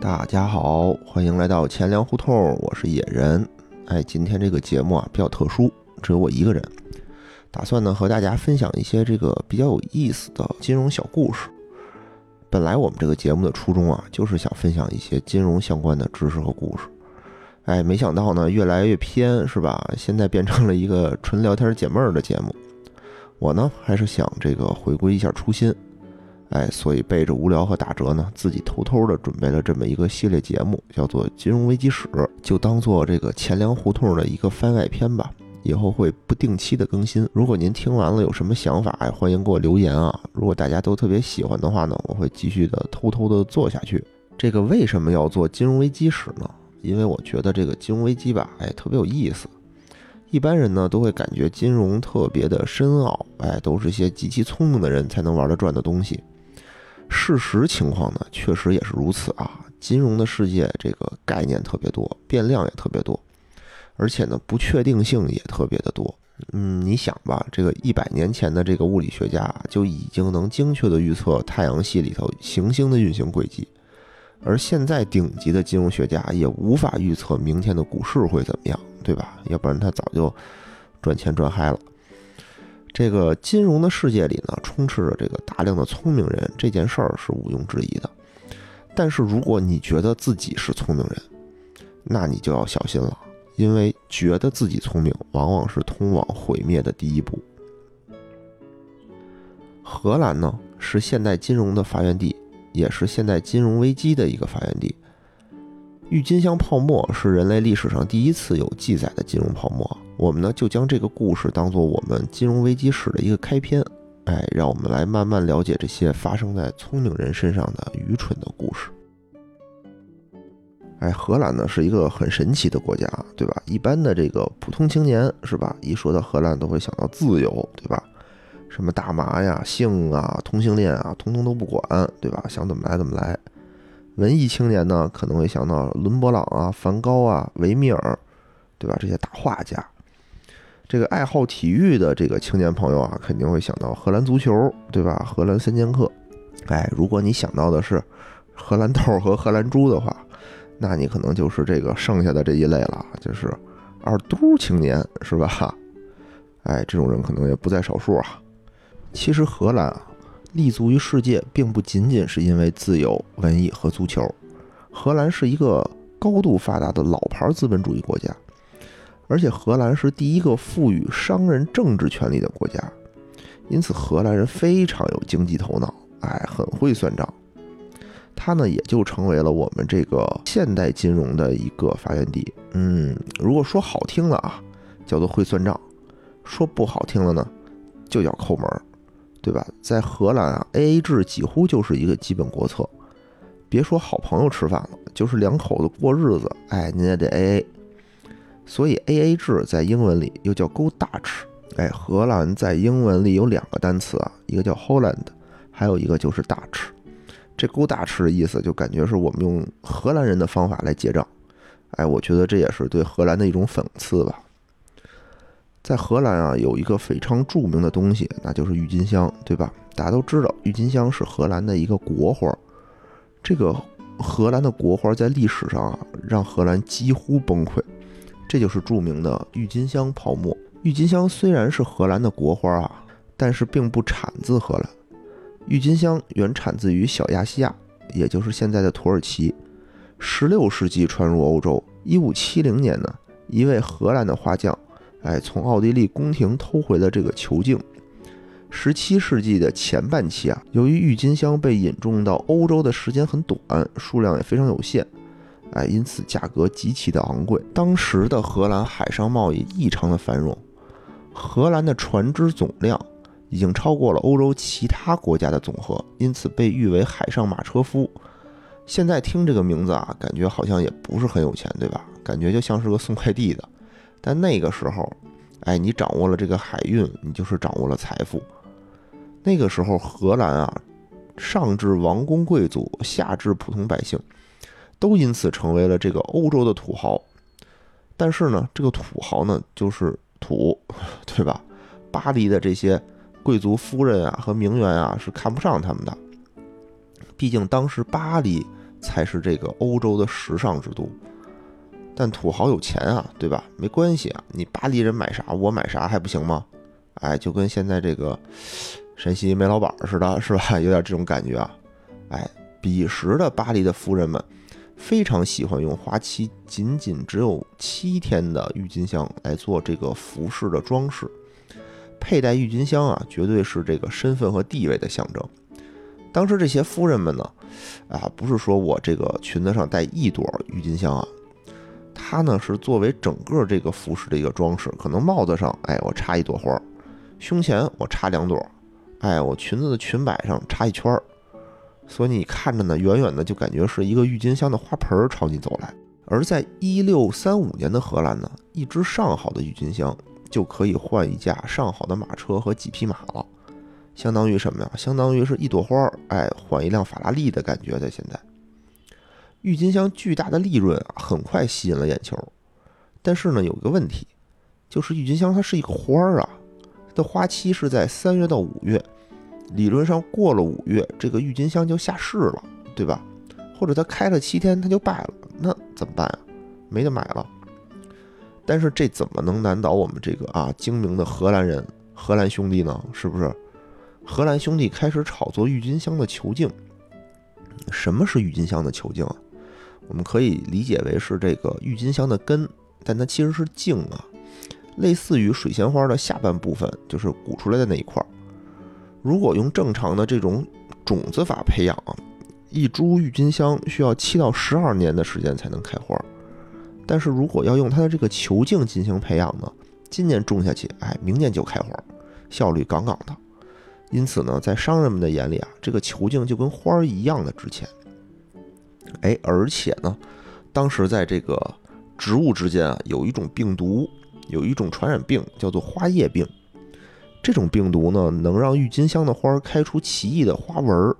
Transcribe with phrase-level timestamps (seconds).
[0.00, 3.46] 大家好，欢迎来到钱粮胡同，我是野人。
[3.84, 6.64] 哎，今天这个节目啊比较特殊，只有我一个人，
[7.50, 11.50] 打算呢和大家分享一些这个比较有意思的金融小故事。
[12.48, 16.84] 本来我们这个节目的初衷啊，就是想分享一些金融相关的知识和故事。
[17.66, 19.86] 哎，没想到呢越来越偏，是吧？
[19.98, 22.56] 现在变成了一个纯聊天解闷儿的节目。
[23.38, 25.74] 我呢还是想这个回归一下初心。
[26.50, 32.08] 哎，所以背着无聊和打折呢，自己偷偷的准备了这么一个系列节目，叫做《金融危机史》，
[32.42, 35.30] 就当做这个钱粮胡同的一个番外篇吧。
[35.62, 37.28] 以后会不定期的更新。
[37.32, 40.18] 如果您听完了有什么想法，哎，欢迎给我留言啊。
[40.32, 44.02] 如果大家都特别喜欢的话呢，我会继续的偷偷的做下去。
[44.38, 46.50] 这个为什么要做金融危机史呢？
[46.80, 49.46] 因为我觉得这个金融危机吧，哎，特别有意思。
[50.30, 56.18] 一般人呢都会感觉金融特别的深奥，哎，都是些极其聪明的人才能玩得转的东西。
[57.10, 59.60] 事实情况呢，确实也是如此啊。
[59.80, 63.18] 金融的世界，这个概念特别多，变量也特别多，
[63.96, 66.14] 而且呢，不确定性也特别的多。
[66.52, 73.66] 嗯，你想吧，这个一百年前的这个物理学家就已经能精确的预测太阳系里头行星的运行轨迹，
[74.42, 79.38] 而现在顶级的金融学家也无法预测明天的股市会怎么样，对吧？
[79.46, 80.34] 要不然他早就
[81.02, 81.78] 赚钱赚嗨了。
[82.92, 88.10] 这个金融的世界里呢，充斥着这个大量的聪明人，这件事儿是毋庸置疑的。
[88.94, 91.22] 但是如果你觉得自己是聪明人，
[92.02, 93.16] 那你就要小心了，
[93.56, 97.38] 因为觉得自己聪明，往往是通往毁灭的第一步。
[99.82, 102.34] 荷兰呢，是现代金融的发源地，
[102.72, 104.94] 也是现代金融危机的一个发源地。
[106.10, 109.88] 郁金香泡沫是人类历史上第一次有记载的金融泡沫。
[110.16, 113.80] 我们呢就将这个故事当做我们金融危机史的一个开篇，
[114.24, 118.90] 哎，让我们来慢慢了解这些发生在聪明人身上的愚蠢的故事。
[120.98, 123.62] 哎，荷兰呢是一个很神奇的国家，对吧？
[123.66, 128.02] 一般的这个普通青年是吧，一说到荷兰都会想到自由，对吧？
[128.68, 132.44] 什么大麻呀、性啊、同性恋啊，通通都不管，对吧？
[132.48, 133.38] 想怎么来怎么来。
[134.20, 138.18] 文艺青年呢可能会想到伦勃朗啊、梵高啊、维米尔，
[138.78, 138.94] 对吧？
[139.00, 139.82] 这些大画家。
[140.86, 144.52] 这个爱好体育的这个青年朋友啊，肯定会想到荷兰足球，
[144.92, 145.24] 对吧？
[145.26, 146.10] 荷兰三剑客。
[146.66, 148.02] 哎，如果你想到的是
[148.52, 150.14] 荷兰豆和荷兰猪的话，
[150.76, 153.50] 那你可能就是这个剩下的这一类了，就是
[154.02, 155.74] 二嘟青年，是吧？
[156.64, 158.42] 哎，这种人可能也不在少数啊。
[159.14, 160.02] 其实荷兰啊，
[160.52, 164.22] 立足于世界，并不仅仅是因为自由、文艺和足球。
[164.90, 165.88] 荷兰是一个
[166.18, 168.34] 高度发达的老牌资本主义国家。
[169.28, 172.92] 而且荷兰是第一个赋予商人政治权利的国家，
[173.68, 177.32] 因此荷兰人非常有经济头脑，哎，很会算账。
[178.34, 182.52] 他呢也就成为了我们这个现代金融的一个发源地。
[182.72, 184.60] 嗯，如果说好听了啊，
[185.06, 185.78] 叫做会算账；
[186.42, 187.48] 说不好听了呢，
[188.08, 188.82] 就叫抠门儿，
[189.42, 189.66] 对吧？
[189.80, 192.88] 在荷兰啊，A A 制几乎就是一个基本国策。
[193.68, 197.66] 别说好朋友吃饭了，就是两口子过日子，哎，您也得 A A。
[198.66, 201.44] 所以 A A 制在英文里又叫 Go Dutch，
[201.76, 205.26] 哎，荷兰在英文里有两个单词啊，一个叫 Holland，
[205.70, 206.88] 还有一个就是 Dutch。
[207.56, 211.26] 这 Go Dutch 的意思就感觉是我们用荷兰人的方法来结账，
[211.92, 214.40] 哎，我觉得这也是对荷兰的一种讽刺吧。
[215.82, 219.72] 在荷兰啊，有一个非常著名的东西，那就是郁金香，对吧？
[219.96, 222.54] 大家都知道，郁金香是荷兰的一个国花。
[223.42, 223.74] 这个
[224.18, 227.82] 荷兰的国花在历史上啊，让荷兰几乎崩溃。
[228.48, 230.56] 这就是著名的郁金香泡沫。
[230.82, 233.04] 郁金香虽然是荷兰的国花啊，
[233.36, 234.88] 但是并不产自荷兰。
[235.66, 237.74] 郁金香原产自于小亚细亚，
[238.12, 239.54] 也就是现在的土耳其。
[240.18, 241.82] 十六世纪传入欧洲。
[242.02, 243.14] 一五七零年呢，
[243.48, 244.76] 一位荷兰的画匠，
[245.22, 247.78] 哎，从奥地利宫廷偷回的这个球镜。
[248.70, 253.58] 十七世纪的前半期啊，由于郁金香被引种到欧洲的时间很短，
[253.96, 255.06] 数量也非常有限。
[255.72, 257.60] 哎，因此价格极其的昂贵。
[257.74, 260.56] 当时的荷兰海上贸易异常的繁荣，
[261.32, 263.00] 荷兰的船只总量
[263.48, 268.08] 已经超过了欧洲其他国家的总和，因此被誉为“海上马车夫”。
[268.86, 272.04] 现在听这个名字啊，感觉好像也不是很有钱，对吧？
[272.22, 273.68] 感觉就像是个送快递的。
[274.20, 275.10] 但那个时候，
[275.60, 278.42] 哎，你掌握了这个海运，你就是掌握了财富。
[279.42, 280.82] 那个时候，荷兰啊，
[281.36, 284.18] 上至王公贵族，下至普通百姓。
[284.98, 287.18] 都因此成为了这个欧洲的土豪，
[288.18, 290.78] 但是呢，这个土豪呢就是土，
[291.24, 291.58] 对吧？
[292.12, 293.00] 巴黎的这些
[293.42, 296.18] 贵族夫人啊和名媛啊是看不上他们的，
[297.34, 298.66] 毕竟当时巴黎
[299.00, 301.08] 才是这个欧洲的时尚之都。
[302.20, 303.64] 但土豪有钱啊，对吧？
[303.78, 306.66] 没关系啊，你巴黎人买啥我买啥还不行吗？
[307.14, 308.38] 哎，就跟现在这个
[309.16, 310.78] 山西煤老板似的，是吧？
[310.78, 311.74] 有点这种感觉啊。
[312.28, 312.46] 哎，
[312.78, 314.44] 彼时的巴黎的夫人们
[314.98, 321.26] 非常喜欢用花期仅仅只有七天的郁金香来做这个服饰的装饰。
[322.20, 325.42] 佩戴郁金香啊，绝对是这个身份和地位的象征。
[326.34, 327.50] 当时这些夫人们呢，
[328.08, 331.26] 啊，不是说我这个裙子上戴一朵郁金香啊。
[332.22, 336.80] 它呢是作为整个这个服饰的一个装饰，可能帽子上，哎，我插一朵花儿；
[337.38, 338.64] 胸前我插两朵，
[339.20, 341.22] 哎，我裙子的裙摆上插一圈儿。
[342.06, 345.92] 所以你看着呢，远远的就感觉是一个郁金香的花盆儿朝你走来。
[346.26, 350.16] 而在一六三五年的荷兰呢，一支上好的郁金香
[350.48, 353.44] 就可以换一架上好的马车和几匹马了，
[354.14, 354.90] 相当于什么呀？
[354.96, 358.38] 相当于是一朵花儿，哎，换一辆法拉利的感觉，在现在。
[359.62, 362.36] 郁金香巨大的利润啊，很快吸引了眼球。
[363.22, 364.26] 但是呢，有一个问题，
[364.88, 366.48] 就是郁金香它是一个花儿啊，
[367.08, 369.02] 它的花期是在三月到五月，
[369.74, 372.62] 理论上过了五月，这个郁金香就下市了，
[372.94, 373.22] 对吧？
[373.78, 376.38] 或者它开了七天它就败了，那怎么办啊？
[376.88, 377.46] 没得买了。
[378.64, 383.02] 但是这怎么能难倒我们这个啊精明的荷兰人、荷兰兄弟呢？
[383.12, 383.54] 是不是？
[384.24, 386.70] 荷兰兄弟开始炒作郁金香的球茎。
[387.90, 389.36] 什么是郁金香的球茎啊？
[390.10, 392.68] 我们可以理解为是这个郁金香的根，
[393.04, 394.24] 但它其实是茎啊，
[394.96, 398.26] 类似于水仙花的下半部分，就是鼓出来的那一块儿。
[399.22, 400.66] 如果用正常的这种
[401.04, 401.96] 种子法培养，
[402.70, 406.20] 一株郁金香需要七到十二年的时间才能开花。
[407.06, 409.72] 但是如果要用它的这个球茎进行培养呢，
[410.10, 411.96] 今年种下去，哎，明年就开花，
[412.48, 413.36] 效率杠杠的。
[414.10, 417.88] 因此呢，在商人们的眼里啊，这个球茎就跟花儿一样的值钱。
[419.20, 420.16] 哎，而且呢，
[420.72, 421.58] 当时在这个
[422.16, 424.08] 植物之间啊，有一种病毒，
[424.48, 426.46] 有一种传染病，叫做花叶病。
[427.42, 431.16] 这种病毒呢，能让郁金香的花开出奇异的花纹儿。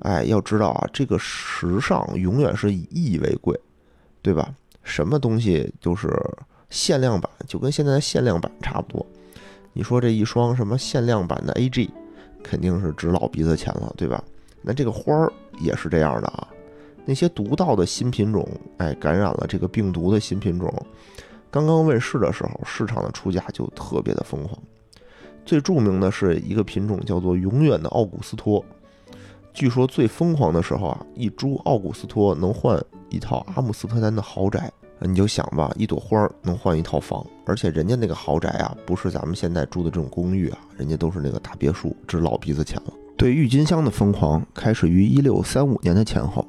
[0.00, 3.58] 哎，要知道啊，这个时尚永远是以易为贵，
[4.22, 4.54] 对吧？
[4.82, 6.08] 什么东西就是
[6.70, 9.04] 限量版，就跟现在的限量版差不多。
[9.74, 11.90] 你说这一双什么限量版的 A.G，
[12.42, 14.24] 肯定是值老鼻子钱了，对吧？
[14.62, 16.48] 那这个花儿也是这样的啊。
[17.08, 18.46] 那些独到的新品种，
[18.76, 20.70] 哎，感染了这个病毒的新品种，
[21.50, 24.58] 刚刚问世的时候，市场的出价就特别的疯狂。
[25.42, 28.62] 最著名的是一个品种叫做“永远的奥古斯托”，
[29.54, 32.78] 据说最疯狂的时候啊，一株奥古斯托能换
[33.08, 34.70] 一套阿姆斯特丹的豪宅。
[35.00, 42.92] 你就想吧，一朵花能换一套房，而且人家那个豪宅啊，不是咱们现在住的这种公寓啊，人家都是那个大别墅，值老鼻子钱了。
[43.16, 46.46] 对郁金香的疯狂开始于一六三五年的前后。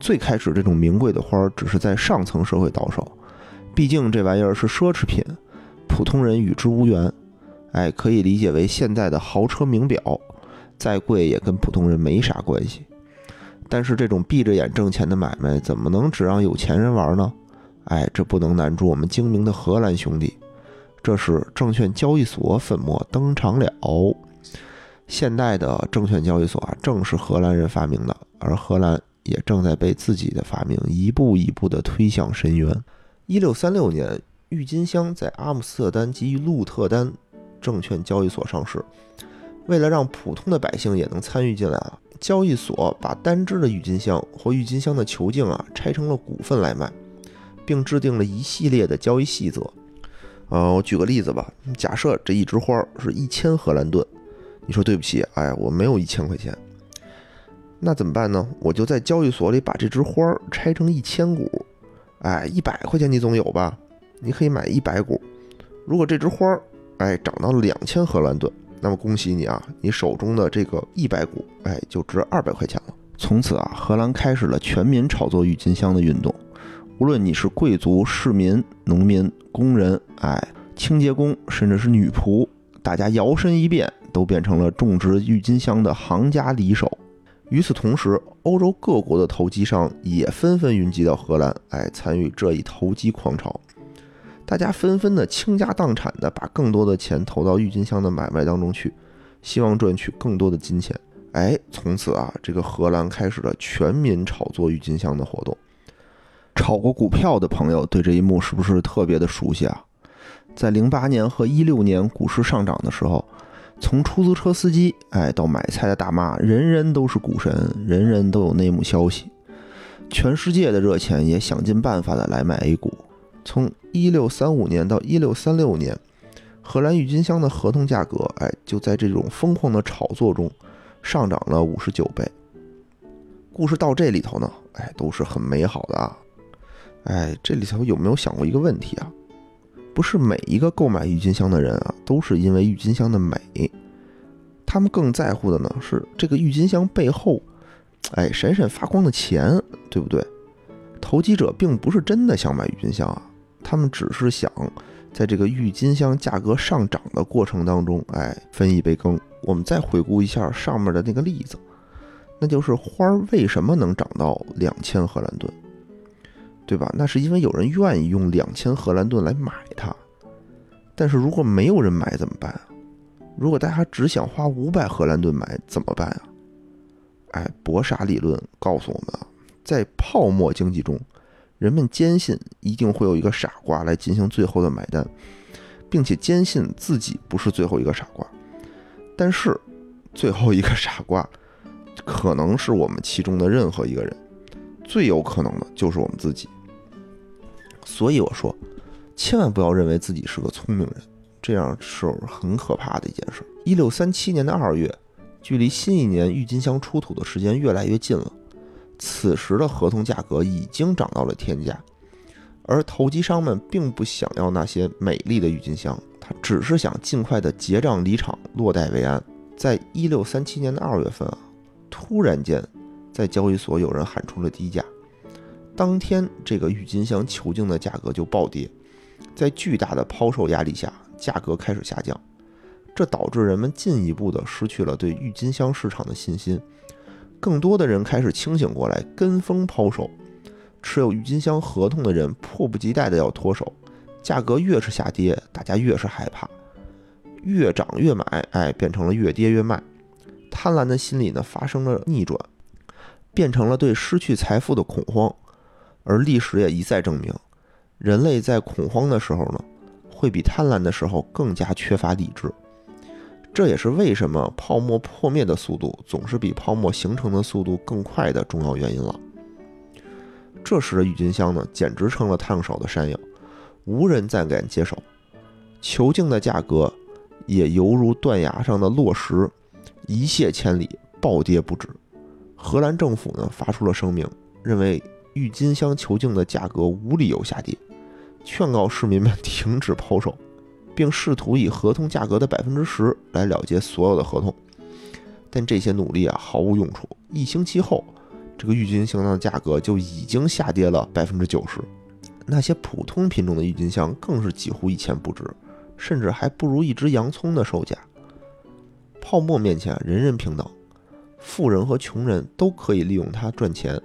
[0.00, 3.06] 最开始，这种名贵的花只是在上层社会到手，
[3.74, 5.22] 毕竟这玩意儿是奢侈品，
[5.86, 7.12] 普通人与之无缘。
[7.72, 10.02] 哎，可以理解为现在的豪车名表，
[10.76, 12.84] 再贵也跟普通人没啥关系。
[13.68, 17.32] 但是这种闭着眼挣钱的买卖，怎么能只让有钱人玩呢？
[17.84, 20.34] 哎，这不能难住我们精明的荷兰兄弟。
[21.02, 23.72] 这时，证券交易所粉墨登场了。
[25.06, 29.00] 现代的证券交易所啊，正是荷兰人发明的，而荷兰。
[29.30, 32.84] 也正在被自己的发明一步一步地推向深渊。
[33.26, 37.12] 一六三六年，郁金香在阿姆斯特丹及鹿特丹
[37.60, 38.84] 证券交易所上市。
[39.66, 46.90] 为了让普通的百姓也能参与进来啊，交易所把单支的郁金香或郁金香的球茎啊拆成了股份来卖，
[47.64, 49.64] 并制定了一系列的交易细则。
[50.48, 54.04] 呃，我举个例子吧，假设这一枝花是一千荷兰盾，
[54.66, 56.56] 你说对不起，哎，我没有一千块钱。
[57.82, 58.46] 那怎么办呢？
[58.60, 61.50] 我就在交易所里把这枝花拆成一千股，
[62.20, 63.76] 哎，一百块钱你总有吧？
[64.20, 65.18] 你可以买一百股。
[65.86, 66.46] 如果这枝花
[66.98, 72.94] 哎涨到了两千荷兰盾，那么恭喜你啊，你手中的这个一百股，哎，就值二百块钱了。
[73.16, 76.34] 从此啊，荷兰开始了全民炒作郁金香的运动。
[76.98, 80.38] 无论你是贵族、市民、农民、工人，哎，
[80.76, 82.46] 清洁工，甚至是女仆，
[82.82, 86.98] 大家摇身一变，都变成了种植郁金香的行家里手。
[87.50, 93.60] 与此同时，欧洲各国的投机商也纷纷云集到荷兰，哎，参与这一投机狂潮。
[94.46, 98.94] 大家纷纷的倾家荡产的把更多的钱投到郁金香的买卖当中去，
[99.42, 100.96] 希望赚取更多的金钱。
[101.32, 105.56] 哎，从此啊，这个荷兰开始了全民炒作郁金香的活动。
[106.54, 109.84] 炒过股票的朋友对这一幕是不是特别的熟悉啊？
[110.54, 113.24] 在零八年和一六年股市上涨的时候。
[113.80, 119.30] 从出租车司机，哎，到买菜的大妈，人人都是股神，人人都有内幕消息。
[120.10, 122.92] 全世界的热钱也想尽办法的来买 A 股。
[123.44, 125.98] 从一六三五年到一六三六年，
[126.60, 130.50] 荷兰郁金香的合同价格，哎，就在这种疯狂的炒作中
[131.02, 132.28] 上涨了五十九倍。
[133.52, 136.16] 故事到这里头呢，哎，都是很美好的啊。
[137.04, 139.10] 哎，这里头有没有想过一个问题啊？
[139.94, 143.70] 不是每一个购买郁金香的人啊，都是因为郁金香的美，
[144.64, 147.42] 他们更在乎的呢是这个郁金香背后，
[148.12, 150.24] 哎，闪闪发光的钱，对不对？
[151.00, 153.22] 投机者并不是真的想买郁金香啊，
[153.62, 154.50] 他们只是想
[155.12, 159.18] 在这个郁金香价格上涨的过程当中，哎，分一杯羹。
[159.42, 161.56] 我们再回顾一下上面的那个例子，
[162.38, 165.50] 那就是花儿为什么能涨到两千荷兰盾？
[166.70, 166.88] 对吧？
[166.96, 169.92] 那是因为有人愿意用两千荷兰盾来买它，
[170.94, 172.60] 但是如果没有人买怎么办啊？
[173.36, 176.22] 如果大家只想花五百荷兰盾买怎么办啊？
[177.32, 179.26] 哎，博傻理论告诉我们啊，
[179.64, 180.96] 在泡沫经济中，
[181.58, 185.04] 人们坚信一定会有一个傻瓜来进行最后的买单，
[185.90, 188.24] 并且坚信自己不是最后一个傻瓜。
[189.16, 189.60] 但是，
[190.14, 191.28] 最后一个傻瓜
[192.04, 194.16] 可能是我们其中的任何一个人，
[194.84, 196.48] 最有可能的就是我们自己。
[197.92, 198.54] 所以我说，
[199.16, 200.96] 千万不要认为自己是个聪明人，
[201.42, 203.44] 这样是很可怕的一件事。
[203.64, 204.94] 一六三七年的二月，
[205.42, 208.32] 距离新一年郁金香出土的时间越来越近了。
[208.98, 211.78] 此时的合同价格已经涨到了天价，
[212.62, 219.22] 而投机商们并不想要那些美丽的郁金香，他只是想尽快的结账离场，落袋为安。
[219.56, 221.38] 在一六三七年的二月份啊，
[221.90, 222.64] 突然间，
[223.12, 224.82] 在交易所有人喊出了低价。
[225.76, 228.70] 当天，这个郁金香球茎的价格就暴跌，
[229.34, 232.18] 在巨大的抛售压力下，价格开始下降，
[232.94, 236.60] 这导致人们进一步的失去了对郁金香市场的信心，
[237.38, 240.10] 更多的人开始清醒过来，跟风抛售，
[240.82, 243.72] 持有郁金香合同的人迫不及待的要脱手，
[244.22, 246.46] 价格越是下跌，大家越是害怕，
[247.42, 249.82] 越涨越买，哎，变成了越跌越卖，
[250.50, 252.38] 贪婪的心理呢发生了逆转，
[253.32, 255.34] 变成了对失去财富的恐慌。
[256.02, 257.32] 而历史也一再证明，
[257.98, 259.62] 人类在恐慌的时候呢，
[260.10, 262.50] 会比贪婪的时候更加缺乏理智。
[263.52, 269.18] 这也是为什么泡沫破灭的速度总是比泡沫形成的速度更快的重要原因了。
[270.64, 273.18] 这时的郁金香呢，简直成了烫手的山药，
[273.84, 274.96] 无人再敢接手。
[275.80, 276.92] 球茎的价格
[277.46, 279.50] 也犹如断崖上的落石，
[280.06, 280.88] 一泻千里，
[281.20, 281.88] 暴跌不止。
[282.54, 284.26] 荷兰政府呢，发出了声明，
[284.62, 285.02] 认为。
[285.40, 287.74] 郁金香球茎的价格无理由下跌，
[288.44, 290.36] 劝告市民们停止抛售，
[290.94, 294.54] 并试图以合同价格的百分之十来了结所有的合同。
[295.48, 297.08] 但这些努力啊毫无用处。
[297.32, 298.04] 一星期后，
[298.58, 301.80] 这个郁金香的价格就已经下跌了百分之九十。
[302.44, 305.42] 那些普通品种的郁金香更是几乎一钱不值，
[305.96, 307.96] 甚至还不如一只洋葱的售价。
[309.22, 310.70] 泡沫面前，人人平等，
[311.38, 313.98] 富人和穷人都可以利用它赚钱。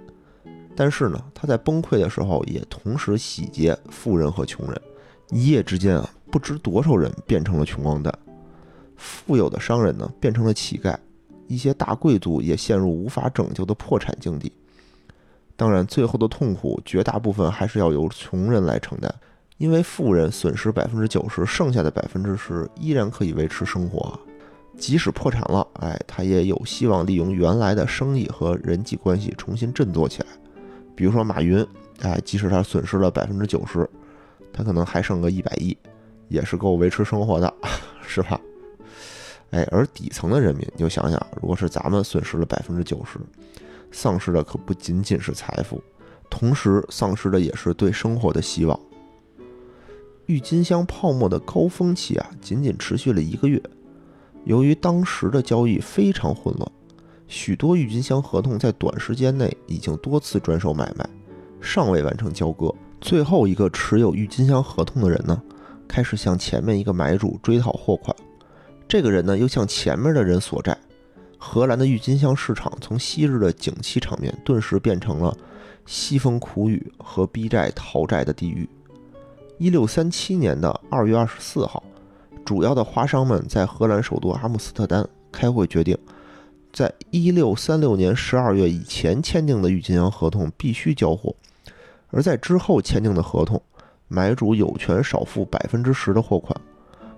[0.76, 4.80] 但是呢，他在崩溃的时候也同时洗劫富人和穷人，
[5.30, 8.12] 一夜之间啊，不知多少人变成了穷光蛋，
[8.96, 10.94] 富有的商人呢变成了乞丐，
[11.46, 14.52] 一些大贵族也陷入无法拯救的破产境地。
[15.56, 19.10] 当然，最后的痛苦绝大部分还是要由穷人来承担，
[19.56, 24.20] 因为富人损失百分之九十，剩下的百分之十依然可以维持生活，
[24.76, 30.26] 即使破产了，哎，他也有希望利用原来的生意和人际关系重新振作起来。
[30.96, 31.64] 比如说马云，
[32.00, 33.88] 哎，即使他损失了百分之九十，
[34.52, 35.76] 他可能还剩个一百亿，
[36.28, 37.54] 也是够维持生活的，
[38.00, 38.40] 是吧？
[39.50, 43.20] 哎，而底层的人民，你就想想，如果是咱们损失了百分之九十，
[43.92, 45.80] 丧失的可不仅仅是财富，
[46.30, 48.78] 同时丧失的也是对生活的希望。
[50.26, 53.62] 郁金香泡沫的高峰期啊，仅仅持续了一个月，
[54.44, 56.72] 由于当时的交易非常混乱。
[57.28, 61.08] 许多郁金香合同在短时间内已经多次转手买卖，
[61.60, 62.72] 尚未完成交割。
[63.00, 65.42] 最后一个持有郁金香合同的人呢，
[65.88, 68.16] 开始向前面一个买主追讨货款。
[68.88, 70.76] 这个人呢，又向前面的人索债。
[71.38, 75.36] 荷兰的郁金香市场从昔日的景气场面，顿时变成了
[75.86, 78.68] 凄风苦雨和逼债逃债的地狱。
[79.58, 81.82] 一六三七年的二月二十四号，
[82.44, 85.96] 主要的花商们在荷兰首都阿姆斯特丹开会决定。
[86.76, 91.34] 在一六三六年十二月以前签订的郁金香合同必须交货，
[92.08, 93.58] 而在之后签订的合同，
[94.08, 96.54] 买主有权少付百分之十的货款。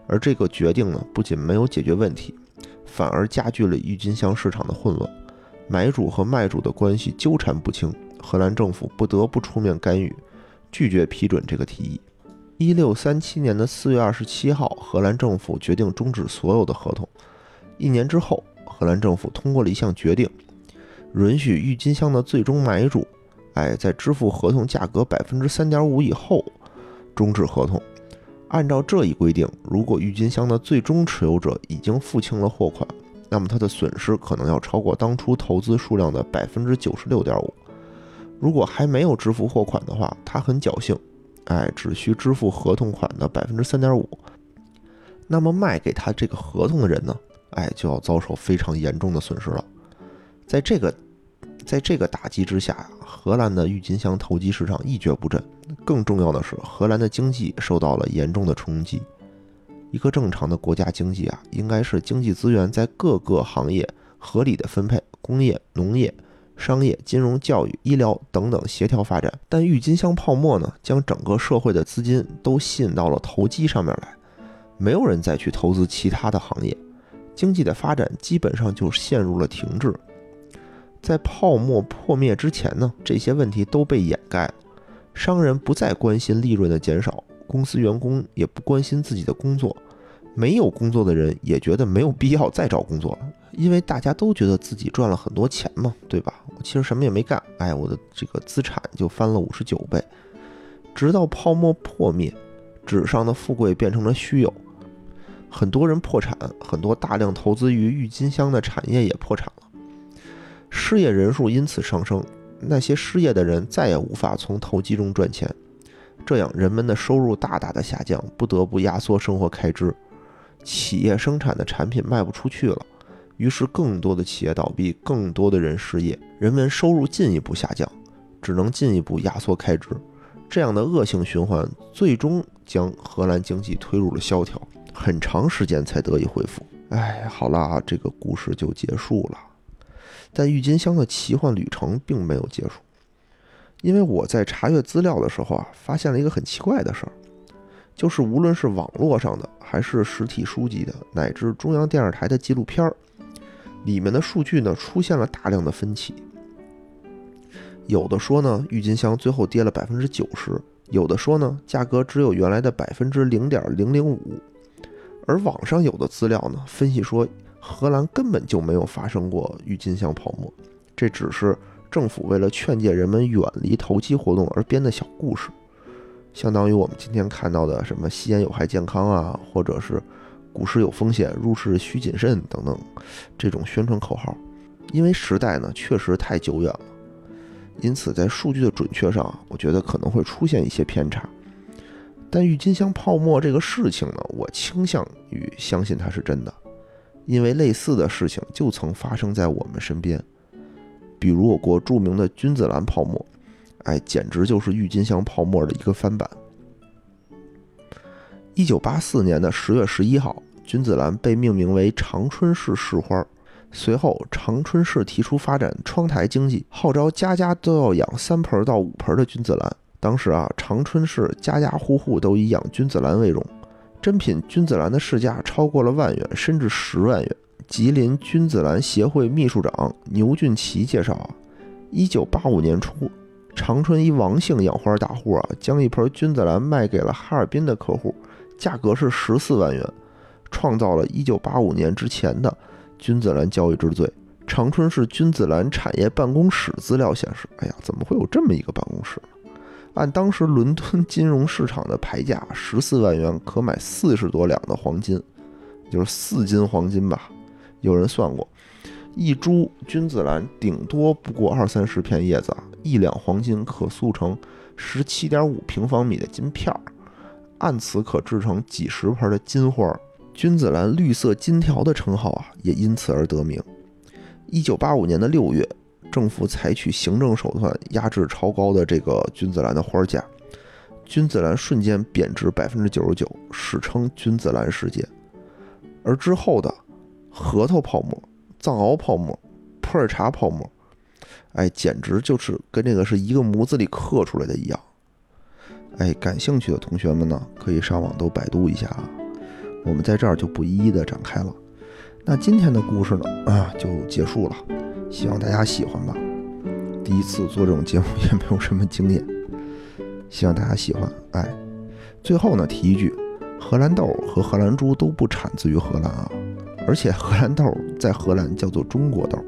[0.06, 2.32] 而这个决定呢，不仅没有解决问题，
[2.86, 5.12] 反而加剧了郁金香市场的混乱，
[5.66, 10.14] 买主和卖主的关系纠缠不清，荷兰政府不得不出面干预，
[10.70, 12.00] 拒绝批准这个提议。
[12.58, 17.08] 一六三七年的四月二十七号，荷兰政府决定终止所有的合同。
[17.76, 18.44] 一年之后，
[18.78, 20.28] 荷兰政府通过了一项决定，
[21.16, 23.04] 允许郁金香的最终买主，
[23.54, 26.44] 哎，在支付合同价格百分之三点五以后
[27.16, 27.82] 终止合同。
[28.50, 32.88] 按照这一规定，如果郁金香的最终持有者已经付清了货款，
[33.28, 37.52] 那么他的损失可能要超过当初投资数量的百分之九十六点五。
[38.38, 40.96] 如果还没有支付货款的话，他很侥幸。
[41.46, 44.06] 哎，只需支付合同款的百分之三点五，
[45.26, 47.16] 那么卖给他这个合同的人呢？
[47.50, 49.64] 哎，就要遭受非常严重的损失了。
[50.46, 50.94] 在这个，
[51.64, 55.42] 在这个打击之下，荷兰的郁金香投机市场一蹶不振。
[55.84, 59.02] 更重要的是，荷兰的经济受到了严重的冲击。
[59.90, 63.88] 一个正常的国家经济啊，应该是经济资源在各个行业
[64.18, 66.12] 合理的分配，工业、农业。
[66.56, 74.08] 商业、金融、教育、医疗等等协调发展，但郁金香泡沫呢，将整个社会的资金都吸引到了投机上面来，
[74.76, 76.76] 没有人再去投资其他的行业，
[77.38, 79.94] 经济的发展基本上就陷入了停滞。
[81.00, 84.54] 在泡沫破灭之前呢，这些问题都被掩盖了，
[85.14, 89.76] 商人不再关心利润的减少，公司员工也不关心自己的工作。
[90.34, 96.34] 没有工作的人也觉得没有必要再找工作了，因为大家都觉得自己赚了很多钱嘛，对吧？
[96.56, 100.02] 我其实什么也没干，哎，我的这个资产就翻了五十九倍。
[100.92, 102.34] 直到泡沫破灭，
[102.84, 104.52] 纸上的富贵变成了虚有，
[105.50, 109.68] 很多人破产，很多大量投资于郁金香的产业也破产了，
[110.70, 112.22] 失业人数因此上升，
[112.60, 115.52] 那些失业的人再也无法从投机中赚钱，
[116.26, 119.94] 这样人们的收入大大的下降，不得不压缩生活开支。
[120.64, 122.86] 企业生产的产品卖不出去了，
[123.36, 127.90] 于是更多的企业倒闭，更多的人失业，人们收入进一步下降，
[128.42, 129.88] 只能进一步压缩开支。
[130.50, 134.60] 这样的恶性循环最终将荷兰经济推入了萧条，
[134.98, 136.60] 很长时间才得以恢复。
[136.90, 139.38] 哎，好了，这个故事就结束了。
[140.32, 142.80] 但郁金香的奇幻旅程并没有结束，
[143.82, 147.12] 因为我在查阅资料的时候啊，发现了一个很奇怪的事儿。
[147.94, 152.94] 就是无论是网络上的，还是实体书籍的，乃至中央电视台的纪录片儿，
[153.84, 156.14] 里面的数据呢出现了大量的分歧。
[157.86, 160.52] 有的说呢，郁金香最后跌了百分之九十；
[160.90, 164.20] 有的说呢，价格只有原来的百分之零点零零五。
[165.28, 167.28] 而网上有的资料呢，分析说
[167.60, 170.50] 荷兰根本就没有发生过郁金香泡沫，
[170.96, 171.54] 这只是
[171.90, 175.50] 政府为了劝诫人们远离投机活动而编的小故事。
[176.32, 180.02] 相当于我们今天看到的什么吸烟有害健康啊，或者是
[180.50, 182.78] 股市有风险，入市需谨慎等等
[183.36, 184.34] 这种宣传口号，
[184.92, 186.80] 因为时代呢确实太久远了，
[187.82, 191.28] 因此在数据的准确上，我觉得可能会出现一些偏差。
[192.30, 196.52] 但郁金香泡沫这个事情呢，我倾向于相信它是真的，
[197.26, 200.22] 因为类似的事情就曾发生在我们身边，
[201.18, 203.24] 比如我国著名的君子兰泡沫。
[203.84, 206.28] 哎，简直就是郁金香泡沫的一个翻版。
[208.54, 213.24] 一九八四年的十月十一号，君子兰被命名为长春市市花。
[213.70, 219.76] 随后，长春市提出发展窗台经济，号召家家都要养三盆到五盆的君子兰。
[220.00, 223.44] 当时啊，长春市家家户户都以养君子兰为荣，
[224.00, 227.36] 珍品君子兰的市价超过了万元，甚至十万元。
[227.66, 231.28] 吉林君子兰协会秘书长牛俊奇介绍啊，
[231.90, 233.10] 一九八五年初。
[233.54, 238.14] 长春一王姓养花大户啊，将一盆君子兰卖给了哈尔滨的客户，
[238.56, 239.84] 价格是十四万元，
[240.50, 242.56] 创造了一九八五年之前的
[242.98, 244.08] 君子兰交易之最。
[244.46, 249.20] 长春市君子兰产业办公室资料显示，哎呀，怎么会有这么一个办公室？
[249.98, 255.20] 按当时伦敦 金融市场的牌价，十四万元可买四十多两的黄金，
[255.90, 257.28] 就是四斤黄金吧。
[257.80, 258.46] 有人算过，
[259.16, 262.56] 一株君子兰顶多不过二三十片叶子。
[262.84, 264.38] 一两黄金可塑成
[264.76, 266.80] 十七点五平方米的金片儿，
[267.58, 269.94] 按此可制成几十盆的金花。
[270.32, 273.60] 君子兰绿色金条的称号啊，也因此而得名。
[274.46, 275.68] 一九八五年的六月，
[276.10, 280.24] 政府采取行政手段压制超高的这个君子兰的花价，
[281.04, 285.06] 君子兰瞬间贬值百分之九十九，史称“君子兰事件”。
[286.02, 286.72] 而之后的
[287.30, 288.22] 核桃泡沫、
[288.58, 289.38] 藏獒泡沫、
[289.80, 290.70] 普洱茶泡沫。
[291.52, 294.80] 哎，简直就是跟这个是一个模子里刻出来的一样。
[295.98, 299.08] 哎，感兴趣的同学们呢，可以上网都百度一下啊。
[299.84, 301.52] 我们在这儿就不一一的展开了。
[302.24, 304.56] 那今天的故事呢，啊，就结束了。
[305.10, 306.14] 希望大家喜欢吧。
[307.04, 309.24] 第一次做这种节目，也没有什么经验，
[310.28, 311.10] 希望大家喜欢。
[311.32, 311.48] 哎，
[312.22, 313.14] 最后呢，提一句，
[313.58, 316.30] 荷兰豆和荷兰猪都不产自于荷兰啊，
[316.86, 317.64] 而且荷兰豆
[317.98, 319.38] 在荷兰叫做中国豆。